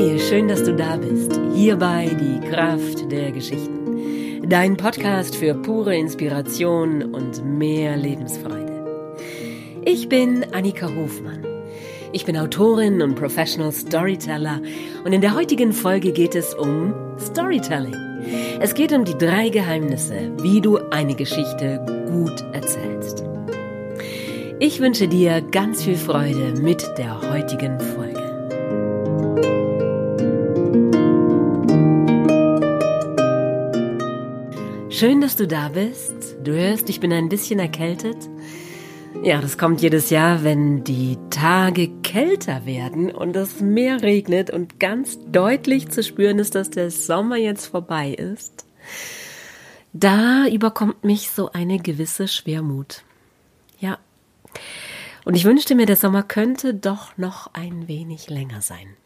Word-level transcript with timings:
Hey, 0.00 0.18
schön, 0.18 0.48
dass 0.48 0.64
du 0.64 0.74
da 0.74 0.96
bist. 0.96 1.38
Hierbei 1.54 2.10
die 2.18 2.40
Kraft 2.48 3.12
der 3.12 3.32
Geschichten. 3.32 4.48
Dein 4.48 4.78
Podcast 4.78 5.36
für 5.36 5.52
pure 5.52 5.94
Inspiration 5.94 7.14
und 7.14 7.44
mehr 7.44 7.98
Lebensfreude. 7.98 9.18
Ich 9.84 10.08
bin 10.08 10.46
Annika 10.54 10.86
Hofmann. 10.86 11.44
Ich 12.12 12.24
bin 12.24 12.38
Autorin 12.38 13.02
und 13.02 13.14
Professional 13.14 13.72
Storyteller 13.72 14.62
und 15.04 15.12
in 15.12 15.20
der 15.20 15.34
heutigen 15.34 15.74
Folge 15.74 16.12
geht 16.12 16.34
es 16.34 16.54
um 16.54 16.94
Storytelling. 17.18 17.94
Es 18.58 18.72
geht 18.72 18.94
um 18.94 19.04
die 19.04 19.18
drei 19.18 19.50
Geheimnisse, 19.50 20.32
wie 20.40 20.62
du 20.62 20.78
eine 20.78 21.14
Geschichte 21.14 21.84
gut 22.08 22.42
erzählst. 22.54 23.22
Ich 24.60 24.80
wünsche 24.80 25.08
dir 25.08 25.42
ganz 25.42 25.84
viel 25.84 25.96
Freude 25.96 26.54
mit 26.58 26.90
der 26.96 27.20
heutigen 27.30 27.78
Folge. 27.78 28.09
Schön, 34.92 35.20
dass 35.20 35.36
du 35.36 35.46
da 35.46 35.68
bist. 35.68 36.36
Du 36.42 36.50
hörst, 36.52 36.88
ich 36.88 36.98
bin 36.98 37.12
ein 37.12 37.28
bisschen 37.28 37.60
erkältet. 37.60 38.16
Ja, 39.22 39.40
das 39.40 39.56
kommt 39.56 39.80
jedes 39.82 40.10
Jahr, 40.10 40.42
wenn 40.42 40.82
die 40.82 41.16
Tage 41.30 41.88
kälter 42.02 42.66
werden 42.66 43.12
und 43.12 43.36
es 43.36 43.60
mehr 43.60 44.02
regnet 44.02 44.50
und 44.50 44.80
ganz 44.80 45.20
deutlich 45.30 45.90
zu 45.90 46.02
spüren 46.02 46.40
ist, 46.40 46.56
dass 46.56 46.70
der 46.70 46.90
Sommer 46.90 47.36
jetzt 47.36 47.66
vorbei 47.66 48.10
ist. 48.10 48.66
Da 49.92 50.48
überkommt 50.48 51.04
mich 51.04 51.30
so 51.30 51.52
eine 51.52 51.78
gewisse 51.78 52.26
Schwermut. 52.26 53.04
Ja. 53.78 54.00
Und 55.24 55.36
ich 55.36 55.44
wünschte 55.44 55.76
mir, 55.76 55.86
der 55.86 55.96
Sommer 55.96 56.24
könnte 56.24 56.74
doch 56.74 57.16
noch 57.16 57.54
ein 57.54 57.86
wenig 57.86 58.28
länger 58.28 58.60
sein 58.60 58.96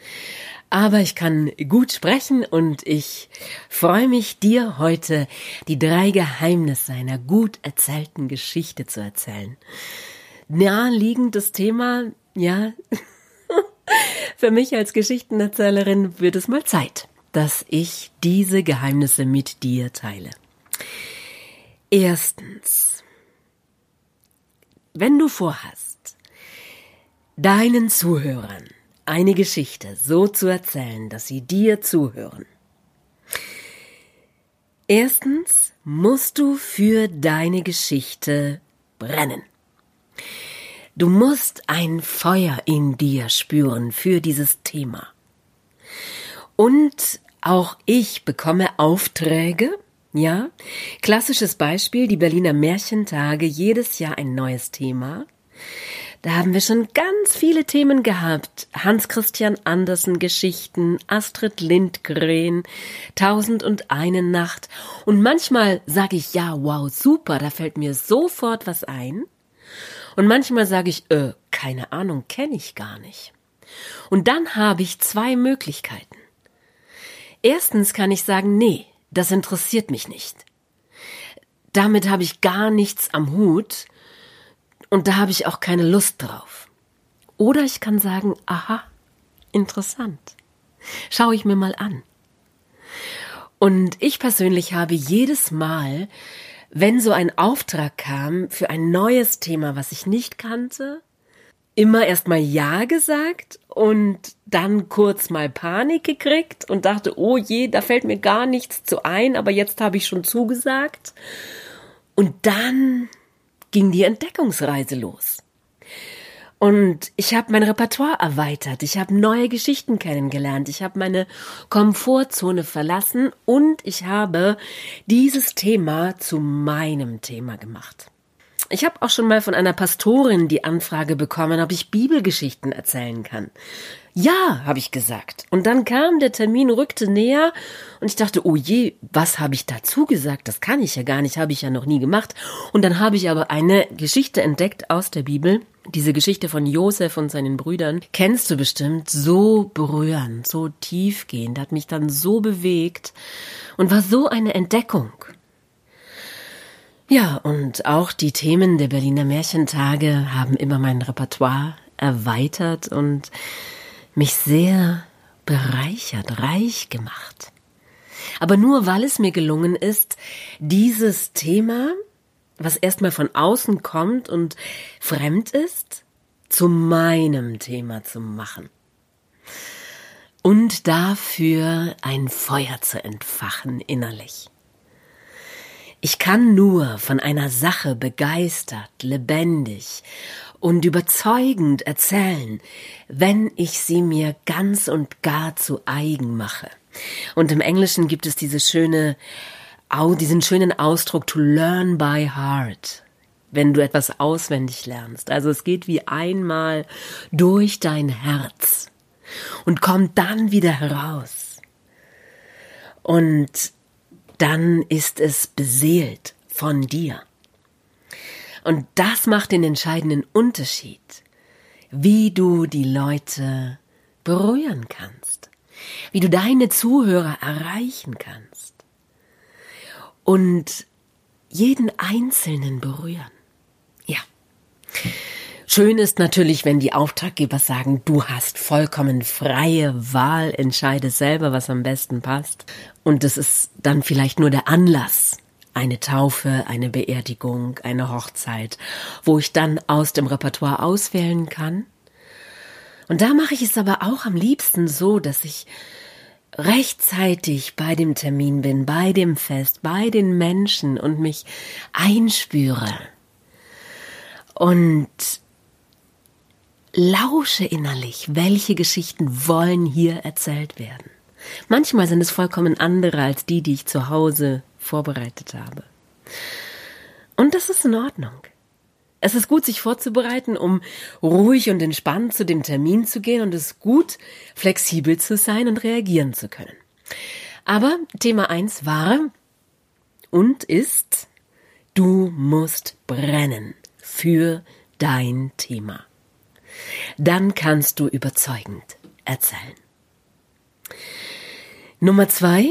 aber 0.75 0.98
ich 0.98 1.14
kann 1.14 1.53
gut 1.69 1.92
sprechen 1.92 2.44
und 2.44 2.84
ich 2.84 3.28
freue 3.69 4.08
mich, 4.08 4.41
dir 4.41 4.77
heute 4.77 5.28
die 5.69 5.78
drei 5.78 6.11
Geheimnisse 6.11 6.94
einer 6.94 7.16
gut 7.16 7.61
erzählten 7.62 8.27
Geschichte 8.27 8.84
zu 8.84 9.00
erzählen. 9.00 9.56
Naheliegendes 10.48 11.53
Thema, 11.53 12.11
ja. 12.34 12.72
Für 14.36 14.50
mich 14.50 14.75
als 14.75 14.92
Geschichtenerzählerin 14.92 16.19
wird 16.19 16.34
es 16.34 16.48
mal 16.48 16.64
Zeit, 16.64 17.06
dass 17.31 17.64
ich 17.69 18.11
diese 18.25 18.64
Geheimnisse 18.64 19.27
mit 19.27 19.62
dir 19.62 19.92
teile. 19.92 20.31
Erstens, 21.88 23.05
wenn 24.92 25.20
du 25.20 25.28
vorhast, 25.28 26.16
deinen 27.36 27.91
Zuhörern 27.91 28.64
eine 29.06 29.34
Geschichte 29.34 29.97
so 29.97 30.28
zu 30.28 30.47
erzählen, 30.47 31.08
dass 31.08 31.27
sie 31.27 31.41
dir 31.41 31.80
zuhören. 31.80 32.47
Erstens 34.86 35.72
musst 35.84 36.38
du 36.38 36.56
für 36.56 37.08
deine 37.08 37.62
Geschichte 37.62 38.60
brennen. 38.98 39.42
Du 40.97 41.08
musst 41.08 41.62
ein 41.69 42.00
Feuer 42.00 42.58
in 42.66 42.97
dir 42.97 43.28
spüren 43.28 43.92
für 43.92 44.20
dieses 44.20 44.62
Thema. 44.62 45.08
Und 46.56 47.20
auch 47.41 47.77
ich 47.84 48.25
bekomme 48.25 48.69
Aufträge, 48.78 49.77
ja. 50.12 50.50
Klassisches 51.02 51.56
Beispiel, 51.56 52.06
die 52.06 52.16
Berliner 52.16 52.52
Märchentage, 52.52 53.47
jedes 53.47 53.98
Jahr 53.98 54.16
ein 54.16 54.34
neues 54.34 54.70
Thema. 54.70 55.27
Da 56.25 56.36
haben 56.36 56.55
wir 56.55 56.62
schon 56.62 56.89
ganz 56.94 57.36
viele 57.36 57.67
Themen 57.67 58.03
gehabt. 58.03 58.67
Hans 58.72 59.08
Christian 59.08 59.58
Andersen 59.64 60.19
Geschichten, 60.19 60.98
Astrid 61.06 61.61
Lindgren, 61.61 62.62
Tausend 63.14 63.62
und 63.62 63.91
eine 63.91 64.22
Nacht. 64.22 64.71
Und 65.04 65.21
manchmal 65.21 65.82
sage 65.84 66.16
ich, 66.16 66.32
ja, 66.32 66.56
wow, 66.59 66.88
super, 66.91 67.37
da 67.37 67.50
fällt 67.50 67.76
mir 67.76 67.93
sofort 67.93 68.66
was 68.66 68.84
ein. 68.84 69.25
Und 70.16 70.26
manchmal 70.26 70.65
sage 70.65 70.88
ich, 70.88 71.04
äh, 71.10 71.34
keine 71.50 71.93
Ahnung, 71.93 72.25
kenne 72.27 72.56
ich 72.56 72.75
gar 72.75 72.98
nicht. 73.00 73.34
Und 74.09 74.27
dann 74.27 74.56
habe 74.56 74.81
ich 74.81 75.00
zwei 75.00 75.37
Möglichkeiten. 75.37 76.16
Erstens 77.43 77.93
kann 77.93 78.10
ich 78.10 78.22
sagen, 78.22 78.56
nee, 78.56 78.87
das 79.10 79.31
interessiert 79.31 79.91
mich 79.91 80.09
nicht. 80.09 80.47
Damit 81.75 82.09
habe 82.09 82.22
ich 82.22 82.41
gar 82.41 82.71
nichts 82.71 83.12
am 83.12 83.32
Hut 83.32 83.84
und 84.94 85.09
da 85.09 85.16
habe 85.16 85.32
ich 85.32 85.49
auch 85.49 85.59
keine 85.59 85.82
Lust 85.82 86.22
drauf. 86.22 86.69
Oder 87.37 87.62
ich 87.62 87.81
kann 87.81 87.99
sagen, 87.99 88.37
aha, 88.47 88.84
interessant. 89.50 90.21
Schau 91.10 91.32
ich 91.32 91.44
mir 91.44 91.56
mal 91.56 91.75
an. 91.77 92.05
Und 93.59 93.97
ich 93.99 94.21
persönlich 94.21 94.72
habe 94.72 94.94
jedes 94.94 95.50
Mal, 95.50 96.06
wenn 96.71 97.00
so 97.00 97.10
ein 97.10 97.37
Auftrag 97.37 97.99
kam 97.99 98.49
für 98.50 98.71
ein 98.71 98.93
neues 98.93 99.41
Thema, 99.41 99.75
was 99.75 99.91
ich 99.91 100.06
nicht 100.06 100.38
kannte, 100.38 101.03
immer 101.75 102.06
erstmal 102.06 102.38
Ja 102.38 102.84
gesagt 102.84 103.59
und 103.66 104.21
dann 104.47 104.88
kurz 104.88 105.28
mal 105.28 105.49
Panik 105.49 106.04
gekriegt 106.04 106.71
und 106.71 106.84
dachte, 106.84 107.19
oh 107.19 107.37
je, 107.37 107.66
da 107.66 107.81
fällt 107.81 108.04
mir 108.04 108.19
gar 108.19 108.47
nichts 108.47 108.84
zu 108.84 109.04
ein, 109.04 109.34
aber 109.34 109.50
jetzt 109.50 109.81
habe 109.81 109.97
ich 109.97 110.06
schon 110.06 110.22
zugesagt. 110.22 111.15
Und 112.15 112.47
dann 112.47 113.09
ging 113.74 113.90
die 113.90 114.04
Entdeckungsreise 114.04 114.94
los. 114.94 115.38
Und 116.60 117.10
ich 117.16 117.34
habe 117.34 117.50
mein 117.50 117.64
Repertoire 117.64 118.16
erweitert, 118.20 118.84
ich 118.84 118.96
habe 118.96 119.12
neue 119.12 119.48
Geschichten 119.48 119.98
kennengelernt, 119.98 120.68
ich 120.68 120.82
habe 120.82 120.98
meine 120.98 121.26
Komfortzone 121.68 122.62
verlassen 122.62 123.32
und 123.44 123.80
ich 123.82 124.06
habe 124.06 124.56
dieses 125.06 125.56
Thema 125.56 126.16
zu 126.18 126.38
meinem 126.38 127.20
Thema 127.20 127.56
gemacht. 127.56 128.06
Ich 128.70 128.84
habe 128.84 129.02
auch 129.02 129.10
schon 129.10 129.26
mal 129.26 129.42
von 129.42 129.54
einer 129.54 129.72
Pastorin 129.72 130.48
die 130.48 130.64
Anfrage 130.64 131.16
bekommen, 131.16 131.60
ob 131.60 131.72
ich 131.72 131.91
Bibelgeschichten 131.91 132.72
erzählen 132.72 133.24
kann. 133.24 133.50
Ja, 134.16 134.62
habe 134.64 134.78
ich 134.78 134.92
gesagt. 134.92 135.44
Und 135.50 135.66
dann 135.66 135.84
kam 135.84 136.20
der 136.20 136.30
Termin, 136.30 136.70
rückte 136.70 137.10
näher 137.10 137.52
und 138.00 138.06
ich 138.06 138.14
dachte, 138.14 138.47
oh 138.47 138.54
je, 138.54 138.94
was 139.00 139.41
habe 139.41 139.54
ich 139.54 139.66
dazu 139.66 140.06
gesagt? 140.06 140.47
Das 140.47 140.60
kann 140.60 140.80
ich 140.80 140.94
ja 140.94 141.02
gar 141.02 141.20
nicht, 141.20 141.36
habe 141.36 141.50
ich 141.50 141.62
ja 141.62 141.70
noch 141.70 141.84
nie 141.84 141.98
gemacht. 141.98 142.32
Und 142.72 142.82
dann 142.82 143.00
habe 143.00 143.16
ich 143.16 143.28
aber 143.28 143.50
eine 143.50 143.88
Geschichte 143.97 144.41
entdeckt 144.41 144.88
aus 144.88 145.10
der 145.10 145.24
Bibel. 145.24 145.62
Diese 145.92 146.12
Geschichte 146.12 146.48
von 146.48 146.64
Josef 146.64 147.16
und 147.16 147.32
seinen 147.32 147.56
Brüdern 147.56 148.00
kennst 148.12 148.48
du 148.53 148.56
bestimmt, 148.56 149.10
so 149.10 149.70
berührend, 149.74 150.47
so 150.47 150.69
tiefgehend, 150.69 151.58
hat 151.58 151.72
mich 151.72 151.88
dann 151.88 152.08
so 152.08 152.41
bewegt 152.41 153.14
und 153.76 153.91
war 153.91 154.00
so 154.00 154.28
eine 154.28 154.54
Entdeckung. 154.54 155.10
Ja, 157.08 157.36
und 157.38 157.84
auch 157.84 158.12
die 158.12 158.32
Themen 158.32 158.78
der 158.78 158.88
Berliner 158.88 159.24
Märchentage 159.24 160.32
haben 160.32 160.54
immer 160.54 160.78
mein 160.78 161.03
Repertoire 161.03 161.74
erweitert 161.97 162.88
und 162.88 163.30
mich 164.14 164.34
sehr 164.34 165.04
bereichert, 165.47 166.41
reich 166.41 166.88
gemacht. 166.88 167.52
Aber 168.41 168.56
nur 168.56 168.86
weil 168.86 169.04
es 169.04 169.19
mir 169.19 169.32
gelungen 169.32 169.76
ist, 169.76 170.16
dieses 170.58 171.32
Thema, 171.32 171.92
was 172.56 172.76
erstmal 172.76 173.10
von 173.10 173.34
außen 173.34 173.82
kommt 173.82 174.28
und 174.28 174.56
fremd 175.00 175.50
ist, 175.50 176.04
zu 176.48 176.69
meinem 176.69 177.58
Thema 177.58 178.04
zu 178.04 178.20
machen. 178.20 178.70
Und 180.42 180.86
dafür 180.86 181.97
ein 182.03 182.28
Feuer 182.28 182.80
zu 182.80 183.03
entfachen 183.03 183.80
innerlich. 183.80 184.50
Ich 186.04 186.19
kann 186.19 186.54
nur 186.54 186.98
von 186.98 187.19
einer 187.19 187.48
Sache 187.48 187.94
begeistert, 187.94 188.91
lebendig 189.00 190.03
und 190.60 190.84
überzeugend 190.84 191.81
erzählen, 191.81 192.60
wenn 193.09 193.51
ich 193.56 193.80
sie 193.80 194.03
mir 194.03 194.36
ganz 194.45 194.89
und 194.89 195.22
gar 195.22 195.56
zu 195.56 195.80
eigen 195.86 196.36
mache. 196.36 196.68
Und 197.34 197.51
im 197.53 197.62
Englischen 197.62 198.06
gibt 198.06 198.27
es 198.27 198.36
diese 198.36 198.60
schöne, 198.60 199.16
diesen 200.21 200.42
schönen 200.42 200.78
Ausdruck 200.78 201.27
to 201.27 201.39
learn 201.39 201.97
by 201.97 202.30
heart 202.36 203.03
wenn 203.51 203.72
du 203.72 203.80
etwas 203.80 204.21
auswendig 204.21 204.84
lernst. 204.84 205.30
Also 205.30 205.48
es 205.48 205.65
geht 205.65 205.86
wie 205.86 206.06
einmal 206.06 206.84
durch 207.33 207.80
dein 207.80 208.10
Herz 208.10 208.91
und 209.65 209.80
kommt 209.80 210.18
dann 210.18 210.51
wieder 210.51 210.72
heraus. 210.72 211.62
Und 213.03 213.73
dann 214.39 214.83
ist 214.83 215.21
es 215.21 215.47
beseelt 215.47 216.34
von 216.48 216.83
dir. 216.83 217.22
Und 218.65 218.86
das 218.95 219.27
macht 219.27 219.53
den 219.53 219.63
entscheidenden 219.63 220.25
Unterschied, 220.33 221.22
wie 221.91 222.31
du 222.31 222.66
die 222.66 222.84
Leute 222.84 223.78
berühren 224.25 224.89
kannst, 224.89 225.51
wie 226.13 226.21
du 226.21 226.31
deine 226.31 226.71
Zuhörer 226.71 227.39
erreichen 227.42 228.19
kannst 228.19 228.75
und 230.25 230.87
jeden 231.51 231.92
Einzelnen 231.98 232.80
berühren. 232.80 233.30
Ja. 234.07 234.19
Schön 235.66 235.99
ist 235.99 236.19
natürlich, 236.19 236.65
wenn 236.65 236.78
die 236.78 236.93
Auftraggeber 236.93 237.59
sagen, 237.59 238.03
du 238.05 238.25
hast 238.25 238.59
vollkommen 238.59 239.22
freie 239.22 239.95
Wahl, 240.13 240.53
entscheide 240.55 241.11
selber, 241.11 241.53
was 241.53 241.71
am 241.71 241.83
besten 241.83 242.21
passt. 242.21 242.66
Und 243.03 243.25
das 243.25 243.39
ist 243.39 243.71
dann 243.78 244.03
vielleicht 244.03 244.39
nur 244.39 244.51
der 244.51 244.69
Anlass, 244.69 245.39
eine 245.72 246.01
Taufe, 246.01 246.65
eine 246.69 246.91
Beerdigung, 246.91 247.81
eine 247.83 248.13
Hochzeit, 248.13 248.77
wo 249.25 249.39
ich 249.39 249.53
dann 249.53 249.81
aus 249.87 250.13
dem 250.13 250.27
Repertoire 250.27 250.83
auswählen 250.83 251.49
kann. 251.49 251.87
Und 253.09 253.22
da 253.22 253.33
mache 253.33 253.55
ich 253.55 253.63
es 253.63 253.78
aber 253.78 254.03
auch 254.03 254.27
am 254.27 254.37
liebsten 254.37 254.87
so, 254.87 255.19
dass 255.19 255.45
ich 255.45 255.66
rechtzeitig 256.57 257.75
bei 257.75 257.95
dem 257.95 258.14
Termin 258.14 258.61
bin, 258.61 258.87
bei 258.87 259.12
dem 259.12 259.37
Fest, 259.37 259.81
bei 259.83 260.11
den 260.11 260.37
Menschen 260.37 260.99
und 260.99 261.21
mich 261.21 261.47
einspüre 261.93 262.93
und 264.55 265.09
lausche 266.94 267.64
innerlich, 267.64 268.26
welche 268.32 268.75
Geschichten 268.75 269.49
wollen 269.49 269.87
hier 269.87 270.18
erzählt 270.25 270.78
werden. 270.78 271.11
Manchmal 271.68 272.06
sind 272.06 272.20
es 272.20 272.30
vollkommen 272.30 272.78
andere 272.78 273.23
als 273.23 273.44
die, 273.44 273.62
die 273.62 273.75
ich 273.75 273.87
zu 273.87 274.08
Hause 274.08 274.62
vorbereitet 274.78 275.54
habe. 275.54 275.85
Und 277.37 277.54
das 277.54 277.68
ist 277.68 277.85
in 277.85 277.94
Ordnung. 277.94 278.32
Es 279.20 279.35
ist 279.35 279.49
gut, 279.49 279.64
sich 279.64 279.80
vorzubereiten, 279.80 280.56
um 280.56 280.82
ruhig 281.23 281.70
und 281.70 281.80
entspannt 281.80 282.35
zu 282.35 282.44
dem 282.44 282.62
Termin 282.62 283.06
zu 283.06 283.20
gehen 283.20 283.40
und 283.40 283.54
es 283.54 283.66
ist 283.66 283.80
gut, 283.80 284.18
flexibel 284.54 285.18
zu 285.18 285.37
sein 285.37 285.66
und 285.66 285.82
reagieren 285.82 286.35
zu 286.35 286.49
können. 286.49 286.76
Aber 287.64 287.96
Thema 288.20 288.50
eins 288.50 288.85
war 288.85 289.18
und 290.30 290.64
ist, 290.64 291.28
du 291.94 292.30
musst 292.37 292.96
brennen 293.06 293.75
für 293.96 294.62
dein 294.99 295.52
Thema. 295.56 296.04
Dann 297.18 297.54
kannst 297.54 298.00
du 298.00 298.09
überzeugend 298.09 298.97
erzählen. 299.25 299.75
Nummer 302.00 302.28
zwei, 302.28 302.68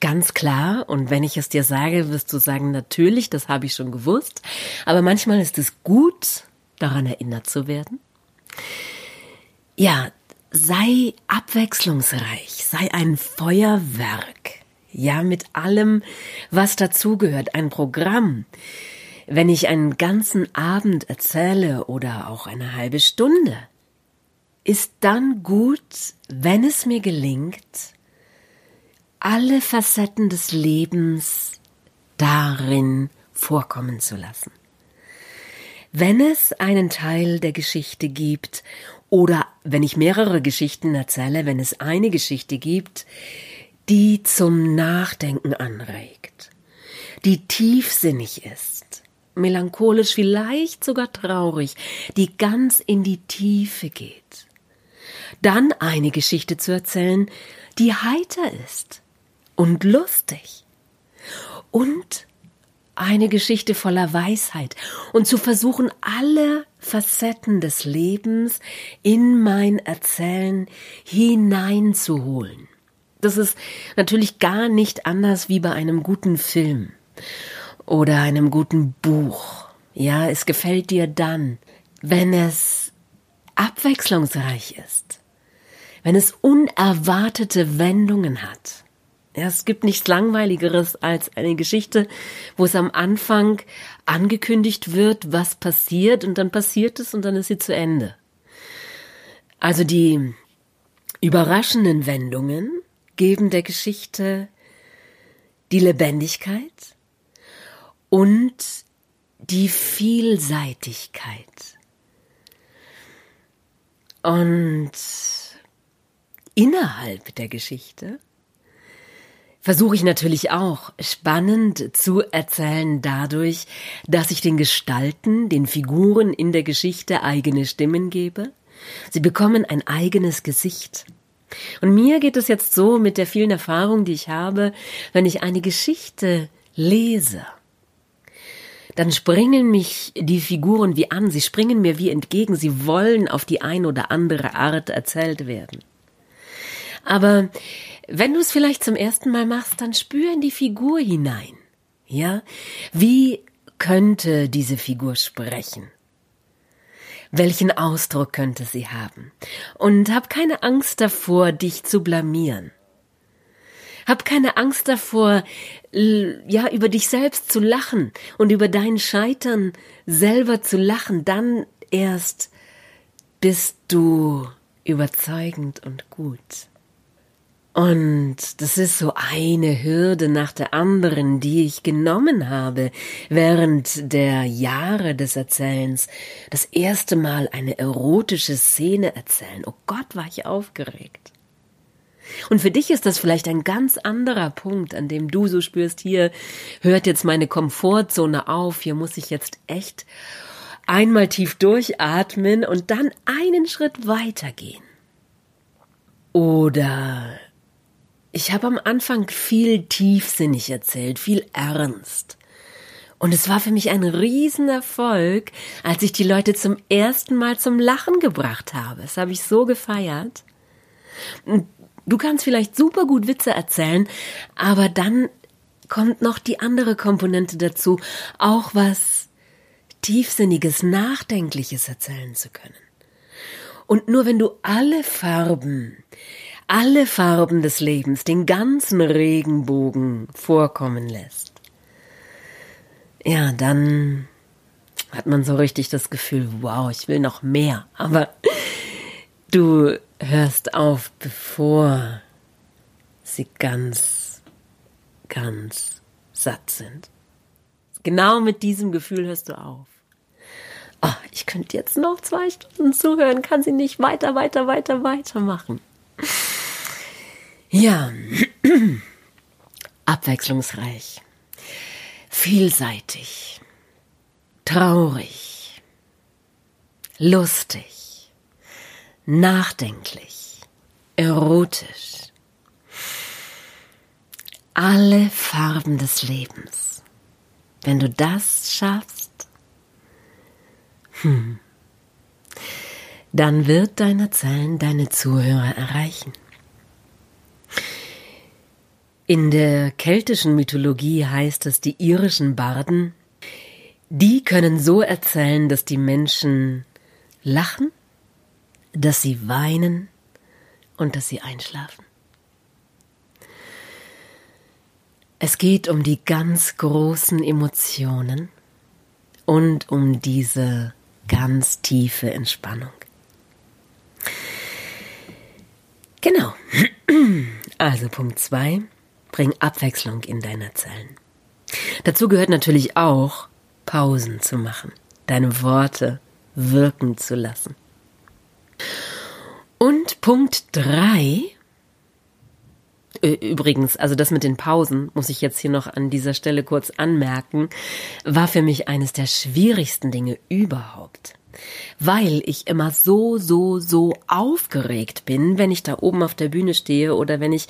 ganz 0.00 0.34
klar, 0.34 0.88
und 0.88 1.10
wenn 1.10 1.22
ich 1.22 1.36
es 1.36 1.48
dir 1.48 1.62
sage, 1.62 2.10
wirst 2.10 2.32
du 2.32 2.38
sagen, 2.38 2.72
natürlich, 2.72 3.30
das 3.30 3.48
habe 3.48 3.66
ich 3.66 3.74
schon 3.74 3.92
gewusst, 3.92 4.42
aber 4.84 5.02
manchmal 5.02 5.40
ist 5.40 5.58
es 5.58 5.82
gut, 5.84 6.44
daran 6.78 7.06
erinnert 7.06 7.46
zu 7.46 7.68
werden. 7.68 8.00
Ja, 9.76 10.10
sei 10.50 11.14
abwechslungsreich, 11.28 12.50
sei 12.50 12.92
ein 12.92 13.16
Feuerwerk, 13.16 14.62
ja, 14.90 15.22
mit 15.22 15.44
allem, 15.52 16.02
was 16.50 16.76
dazugehört, 16.76 17.54
ein 17.54 17.70
Programm. 17.70 18.44
Wenn 19.34 19.48
ich 19.48 19.66
einen 19.68 19.96
ganzen 19.96 20.54
Abend 20.54 21.08
erzähle 21.08 21.86
oder 21.86 22.28
auch 22.28 22.46
eine 22.46 22.76
halbe 22.76 23.00
Stunde, 23.00 23.56
ist 24.62 24.92
dann 25.00 25.42
gut, 25.42 25.80
wenn 26.28 26.64
es 26.64 26.84
mir 26.84 27.00
gelingt, 27.00 27.94
alle 29.20 29.62
Facetten 29.62 30.28
des 30.28 30.52
Lebens 30.52 31.52
darin 32.18 33.08
vorkommen 33.32 34.00
zu 34.00 34.16
lassen. 34.16 34.52
Wenn 35.92 36.20
es 36.20 36.52
einen 36.52 36.90
Teil 36.90 37.40
der 37.40 37.52
Geschichte 37.52 38.10
gibt 38.10 38.62
oder 39.08 39.46
wenn 39.64 39.82
ich 39.82 39.96
mehrere 39.96 40.42
Geschichten 40.42 40.94
erzähle, 40.94 41.46
wenn 41.46 41.58
es 41.58 41.80
eine 41.80 42.10
Geschichte 42.10 42.58
gibt, 42.58 43.06
die 43.88 44.24
zum 44.24 44.74
Nachdenken 44.74 45.54
anregt, 45.54 46.50
die 47.24 47.46
tiefsinnig 47.46 48.44
ist, 48.44 49.01
melancholisch, 49.34 50.14
vielleicht 50.14 50.84
sogar 50.84 51.12
traurig, 51.12 51.74
die 52.16 52.36
ganz 52.36 52.80
in 52.80 53.02
die 53.02 53.18
Tiefe 53.18 53.90
geht, 53.90 54.46
dann 55.40 55.72
eine 55.78 56.10
Geschichte 56.10 56.56
zu 56.56 56.72
erzählen, 56.72 57.30
die 57.78 57.92
heiter 57.94 58.52
ist 58.64 59.02
und 59.56 59.84
lustig. 59.84 60.64
Und 61.70 62.26
eine 62.94 63.28
Geschichte 63.28 63.74
voller 63.74 64.12
Weisheit 64.12 64.76
und 65.12 65.26
zu 65.26 65.38
versuchen, 65.38 65.90
alle 66.00 66.66
Facetten 66.78 67.60
des 67.60 67.84
Lebens 67.84 68.60
in 69.02 69.40
mein 69.42 69.78
Erzählen 69.78 70.68
hineinzuholen. 71.04 72.68
Das 73.20 73.36
ist 73.38 73.56
natürlich 73.96 74.40
gar 74.40 74.68
nicht 74.68 75.06
anders 75.06 75.48
wie 75.48 75.60
bei 75.60 75.72
einem 75.72 76.02
guten 76.02 76.36
Film 76.36 76.92
oder 77.86 78.20
einem 78.20 78.50
guten 78.50 78.94
Buch. 79.02 79.68
Ja, 79.94 80.28
es 80.28 80.46
gefällt 80.46 80.90
dir 80.90 81.06
dann, 81.06 81.58
wenn 82.00 82.32
es 82.32 82.92
abwechslungsreich 83.54 84.78
ist, 84.84 85.20
wenn 86.02 86.16
es 86.16 86.32
unerwartete 86.40 87.78
Wendungen 87.78 88.42
hat. 88.42 88.84
Ja, 89.36 89.46
es 89.46 89.64
gibt 89.64 89.82
nichts 89.84 90.08
Langweiligeres 90.08 90.96
als 90.96 91.34
eine 91.36 91.54
Geschichte, 91.54 92.06
wo 92.56 92.66
es 92.66 92.74
am 92.74 92.90
Anfang 92.90 93.62
angekündigt 94.04 94.92
wird, 94.92 95.32
was 95.32 95.54
passiert, 95.54 96.24
und 96.24 96.36
dann 96.36 96.50
passiert 96.50 97.00
es 97.00 97.14
und 97.14 97.24
dann 97.24 97.36
ist 97.36 97.48
sie 97.48 97.58
zu 97.58 97.74
Ende. 97.74 98.14
Also 99.58 99.84
die 99.84 100.34
überraschenden 101.20 102.04
Wendungen 102.04 102.70
geben 103.16 103.48
der 103.48 103.62
Geschichte 103.62 104.48
die 105.70 105.78
Lebendigkeit 105.78 106.96
und 108.12 108.84
die 109.38 109.70
Vielseitigkeit. 109.70 111.78
Und 114.22 114.92
innerhalb 116.54 117.34
der 117.36 117.48
Geschichte 117.48 118.18
versuche 119.62 119.94
ich 119.94 120.02
natürlich 120.02 120.50
auch 120.50 120.92
spannend 121.00 121.96
zu 121.96 122.20
erzählen 122.20 123.00
dadurch, 123.00 123.64
dass 124.06 124.30
ich 124.30 124.42
den 124.42 124.58
Gestalten, 124.58 125.48
den 125.48 125.66
Figuren 125.66 126.34
in 126.34 126.52
der 126.52 126.64
Geschichte 126.64 127.22
eigene 127.22 127.64
Stimmen 127.64 128.10
gebe. 128.10 128.52
Sie 129.10 129.20
bekommen 129.20 129.64
ein 129.64 129.86
eigenes 129.86 130.42
Gesicht. 130.42 131.06
Und 131.80 131.94
mir 131.94 132.20
geht 132.20 132.36
es 132.36 132.48
jetzt 132.48 132.74
so 132.74 132.98
mit 132.98 133.16
der 133.16 133.26
vielen 133.26 133.50
Erfahrung, 133.50 134.04
die 134.04 134.12
ich 134.12 134.28
habe, 134.28 134.74
wenn 135.14 135.24
ich 135.24 135.42
eine 135.42 135.62
Geschichte 135.62 136.50
lese, 136.74 137.46
dann 138.94 139.12
springen 139.12 139.70
mich 139.70 140.12
die 140.16 140.40
Figuren 140.40 140.96
wie 140.96 141.10
an, 141.10 141.30
sie 141.30 141.40
springen 141.40 141.80
mir 141.80 141.98
wie 141.98 142.10
entgegen, 142.10 142.56
sie 142.56 142.86
wollen 142.86 143.28
auf 143.28 143.44
die 143.44 143.62
ein 143.62 143.86
oder 143.86 144.10
andere 144.10 144.54
Art 144.54 144.90
erzählt 144.90 145.46
werden. 145.46 145.82
Aber 147.04 147.48
wenn 148.08 148.34
du 148.34 148.40
es 148.40 148.52
vielleicht 148.52 148.84
zum 148.84 148.96
ersten 148.96 149.30
Mal 149.30 149.46
machst, 149.46 149.80
dann 149.80 149.94
spür 149.94 150.32
in 150.32 150.40
die 150.40 150.50
Figur 150.50 150.98
hinein. 150.98 151.54
Ja? 152.06 152.42
Wie 152.92 153.40
könnte 153.78 154.48
diese 154.48 154.76
Figur 154.76 155.16
sprechen? 155.16 155.90
Welchen 157.30 157.70
Ausdruck 157.70 158.34
könnte 158.34 158.64
sie 158.64 158.88
haben? 158.88 159.32
Und 159.78 160.10
hab 160.14 160.28
keine 160.28 160.62
Angst 160.62 161.00
davor, 161.00 161.50
dich 161.50 161.82
zu 161.82 162.02
blamieren. 162.02 162.72
Hab 164.06 164.24
keine 164.24 164.56
Angst 164.56 164.88
davor, 164.88 165.44
ja, 165.92 166.68
über 166.70 166.88
dich 166.88 167.08
selbst 167.08 167.52
zu 167.52 167.60
lachen 167.60 168.12
und 168.38 168.50
über 168.50 168.68
dein 168.68 168.98
Scheitern 168.98 169.72
selber 170.06 170.62
zu 170.62 170.76
lachen. 170.76 171.24
Dann 171.24 171.66
erst 171.90 172.50
bist 173.40 173.76
du 173.88 174.46
überzeugend 174.84 175.84
und 175.84 176.10
gut. 176.10 176.68
Und 177.74 178.60
das 178.60 178.76
ist 178.76 178.98
so 178.98 179.14
eine 179.14 179.82
Hürde 179.82 180.28
nach 180.28 180.52
der 180.52 180.74
anderen, 180.74 181.40
die 181.40 181.64
ich 181.64 181.82
genommen 181.82 182.50
habe 182.50 182.90
während 183.30 184.12
der 184.12 184.44
Jahre 184.44 185.14
des 185.14 185.36
Erzählens. 185.36 186.06
Das 186.50 186.66
erste 186.66 187.16
Mal 187.16 187.48
eine 187.50 187.78
erotische 187.78 188.58
Szene 188.58 189.16
erzählen. 189.16 189.62
Oh 189.64 189.72
Gott, 189.86 190.14
war 190.14 190.26
ich 190.26 190.44
aufgeregt. 190.44 191.31
Und 192.50 192.60
für 192.60 192.70
dich 192.70 192.90
ist 192.90 193.06
das 193.06 193.18
vielleicht 193.18 193.48
ein 193.48 193.64
ganz 193.64 193.98
anderer 193.98 194.50
Punkt, 194.50 194.94
an 194.94 195.08
dem 195.08 195.30
du 195.30 195.46
so 195.48 195.60
spürst, 195.60 196.00
hier 196.00 196.30
hört 196.80 197.06
jetzt 197.06 197.24
meine 197.24 197.46
Komfortzone 197.46 198.48
auf, 198.48 198.80
hier 198.82 198.94
muss 198.94 199.16
ich 199.16 199.30
jetzt 199.30 199.58
echt 199.66 200.06
einmal 200.86 201.28
tief 201.28 201.54
durchatmen 201.56 202.64
und 202.64 202.90
dann 202.90 203.10
einen 203.24 203.66
Schritt 203.66 204.06
weitergehen. 204.06 204.82
Oder 206.32 207.38
ich 208.32 208.52
habe 208.52 208.66
am 208.66 208.80
Anfang 208.82 209.28
viel 209.28 209.84
tiefsinnig 209.84 210.70
erzählt, 210.70 211.18
viel 211.18 211.44
ernst. 211.52 212.38
Und 213.18 213.32
es 213.32 213.48
war 213.48 213.60
für 213.60 213.70
mich 213.70 213.90
ein 213.90 214.02
Riesenerfolg, 214.02 215.52
als 215.84 216.02
ich 216.02 216.10
die 216.10 216.24
Leute 216.24 216.54
zum 216.54 216.76
ersten 216.88 217.36
Mal 217.36 217.56
zum 217.58 217.78
Lachen 217.78 218.18
gebracht 218.18 218.74
habe. 218.74 219.02
Das 219.02 219.16
habe 219.16 219.30
ich 219.30 219.42
so 219.42 219.64
gefeiert. 219.64 220.42
Du 222.06 222.18
kannst 222.18 222.44
vielleicht 222.44 222.76
super 222.76 223.06
gut 223.06 223.26
Witze 223.26 223.50
erzählen, 223.50 224.08
aber 224.56 224.88
dann 224.88 225.28
kommt 225.88 226.22
noch 226.22 226.38
die 226.38 226.60
andere 226.60 226.96
Komponente 226.96 227.56
dazu, 227.56 228.00
auch 228.38 228.74
was 228.74 229.28
tiefsinniges, 230.00 230.82
nachdenkliches 230.82 231.88
erzählen 231.88 232.34
zu 232.34 232.48
können. 232.50 232.74
Und 233.86 234.08
nur 234.08 234.26
wenn 234.26 234.38
du 234.38 234.52
alle 234.62 235.04
Farben, 235.04 236.02
alle 236.66 237.06
Farben 237.06 237.62
des 237.62 237.80
Lebens, 237.80 238.24
den 238.24 238.46
ganzen 238.46 239.00
Regenbogen 239.00 240.28
vorkommen 240.34 241.08
lässt, 241.08 241.52
ja, 243.24 243.52
dann 243.52 244.28
hat 245.10 245.26
man 245.26 245.44
so 245.44 245.54
richtig 245.54 245.90
das 245.90 246.10
Gefühl, 246.10 246.48
wow, 246.62 246.90
ich 246.90 247.06
will 247.06 247.20
noch 247.20 247.42
mehr. 247.42 247.86
Aber 247.94 248.30
du 249.50 249.98
hörst 250.22 250.74
auf, 250.74 251.10
bevor 251.18 252.20
sie 253.22 253.46
ganz, 253.58 254.42
ganz 255.28 256.00
satt 256.32 256.70
sind. 256.70 257.10
Genau 258.02 258.40
mit 258.40 258.62
diesem 258.62 258.92
Gefühl 258.92 259.26
hörst 259.26 259.48
du 259.48 259.58
auf. 259.58 259.86
Oh, 261.02 261.14
ich 261.32 261.46
könnte 261.46 261.76
jetzt 261.76 261.96
noch 261.96 262.20
zwei 262.20 262.48
Stunden 262.50 262.92
zuhören, 262.92 263.42
kann 263.42 263.62
sie 263.62 263.72
nicht 263.72 263.98
weiter, 263.98 264.34
weiter, 264.34 264.66
weiter, 264.66 265.02
weiter 265.02 265.40
machen. 265.40 265.80
Ja, 267.70 268.12
abwechslungsreich, 270.04 271.20
vielseitig, 272.28 273.60
traurig, 274.64 275.82
lustig, 277.18 278.01
nachdenklich, 279.26 280.60
erotisch. 281.16 282.28
Alle 284.74 285.28
Farben 285.30 285.98
des 285.98 286.22
Lebens. 286.22 287.02
Wenn 287.82 287.98
du 287.98 288.08
das 288.08 288.72
schaffst, 288.72 289.48
hm, 291.22 291.58
dann 293.32 293.66
wird 293.66 294.00
deine 294.00 294.30
Zellen 294.30 294.78
deine 294.78 295.08
Zuhörer 295.08 295.76
erreichen. 295.76 296.32
In 299.26 299.50
der 299.50 299.90
keltischen 299.90 300.54
Mythologie 300.54 301.26
heißt 301.26 301.66
es, 301.66 301.80
die 301.80 301.96
irischen 301.98 302.56
Barden 302.56 303.14
die 304.14 304.44
können 304.44 304.78
so 304.78 305.00
erzählen, 305.00 305.70
dass 305.70 305.86
die 305.86 305.96
Menschen 305.96 306.84
lachen, 307.42 307.92
dass 308.92 309.22
sie 309.22 309.48
weinen 309.48 310.08
und 310.96 311.16
dass 311.16 311.28
sie 311.28 311.40
einschlafen. 311.40 312.04
Es 315.38 315.58
geht 315.58 315.88
um 315.88 316.02
die 316.04 316.24
ganz 316.24 316.76
großen 316.76 317.42
Emotionen 317.42 318.48
und 319.44 319.88
um 319.90 320.20
diese 320.20 320.94
ganz 321.26 321.80
tiefe 321.80 322.30
Entspannung. 322.30 322.92
Genau. 326.20 326.54
Also 327.78 328.08
Punkt 328.08 328.38
zwei: 328.38 328.82
Bring 329.32 329.52
Abwechslung 329.58 330.22
in 330.22 330.40
deine 330.40 330.72
Zellen. 330.74 331.16
Dazu 332.04 332.28
gehört 332.28 332.48
natürlich 332.48 332.96
auch, 332.96 333.48
Pausen 333.86 334.40
zu 334.40 334.56
machen, 334.56 334.92
deine 335.26 335.62
Worte 335.62 336.20
wirken 336.54 337.16
zu 337.16 337.34
lassen. 337.34 337.74
Und 339.82 340.20
Punkt 340.20 340.66
drei. 340.70 341.42
Übrigens, 343.20 343.96
also 343.96 344.14
das 344.14 344.30
mit 344.30 344.44
den 344.44 344.56
Pausen, 344.56 345.10
muss 345.14 345.28
ich 345.28 345.40
jetzt 345.40 345.58
hier 345.58 345.70
noch 345.70 345.88
an 345.88 346.08
dieser 346.08 346.34
Stelle 346.34 346.62
kurz 346.62 346.90
anmerken, 346.90 347.68
war 348.24 348.46
für 348.46 348.62
mich 348.62 348.86
eines 348.86 349.12
der 349.12 349.26
schwierigsten 349.26 350.12
Dinge 350.12 350.38
überhaupt. 350.48 351.34
Weil 351.98 352.44
ich 352.46 352.68
immer 352.68 352.92
so, 352.92 353.38
so, 353.38 353.80
so 353.80 354.14
aufgeregt 354.28 355.24
bin, 355.24 355.58
wenn 355.58 355.72
ich 355.72 355.82
da 355.82 355.98
oben 355.98 356.22
auf 356.22 356.36
der 356.36 356.50
Bühne 356.50 356.74
stehe 356.74 357.16
oder 357.16 357.40
wenn 357.40 357.52
ich 357.52 357.66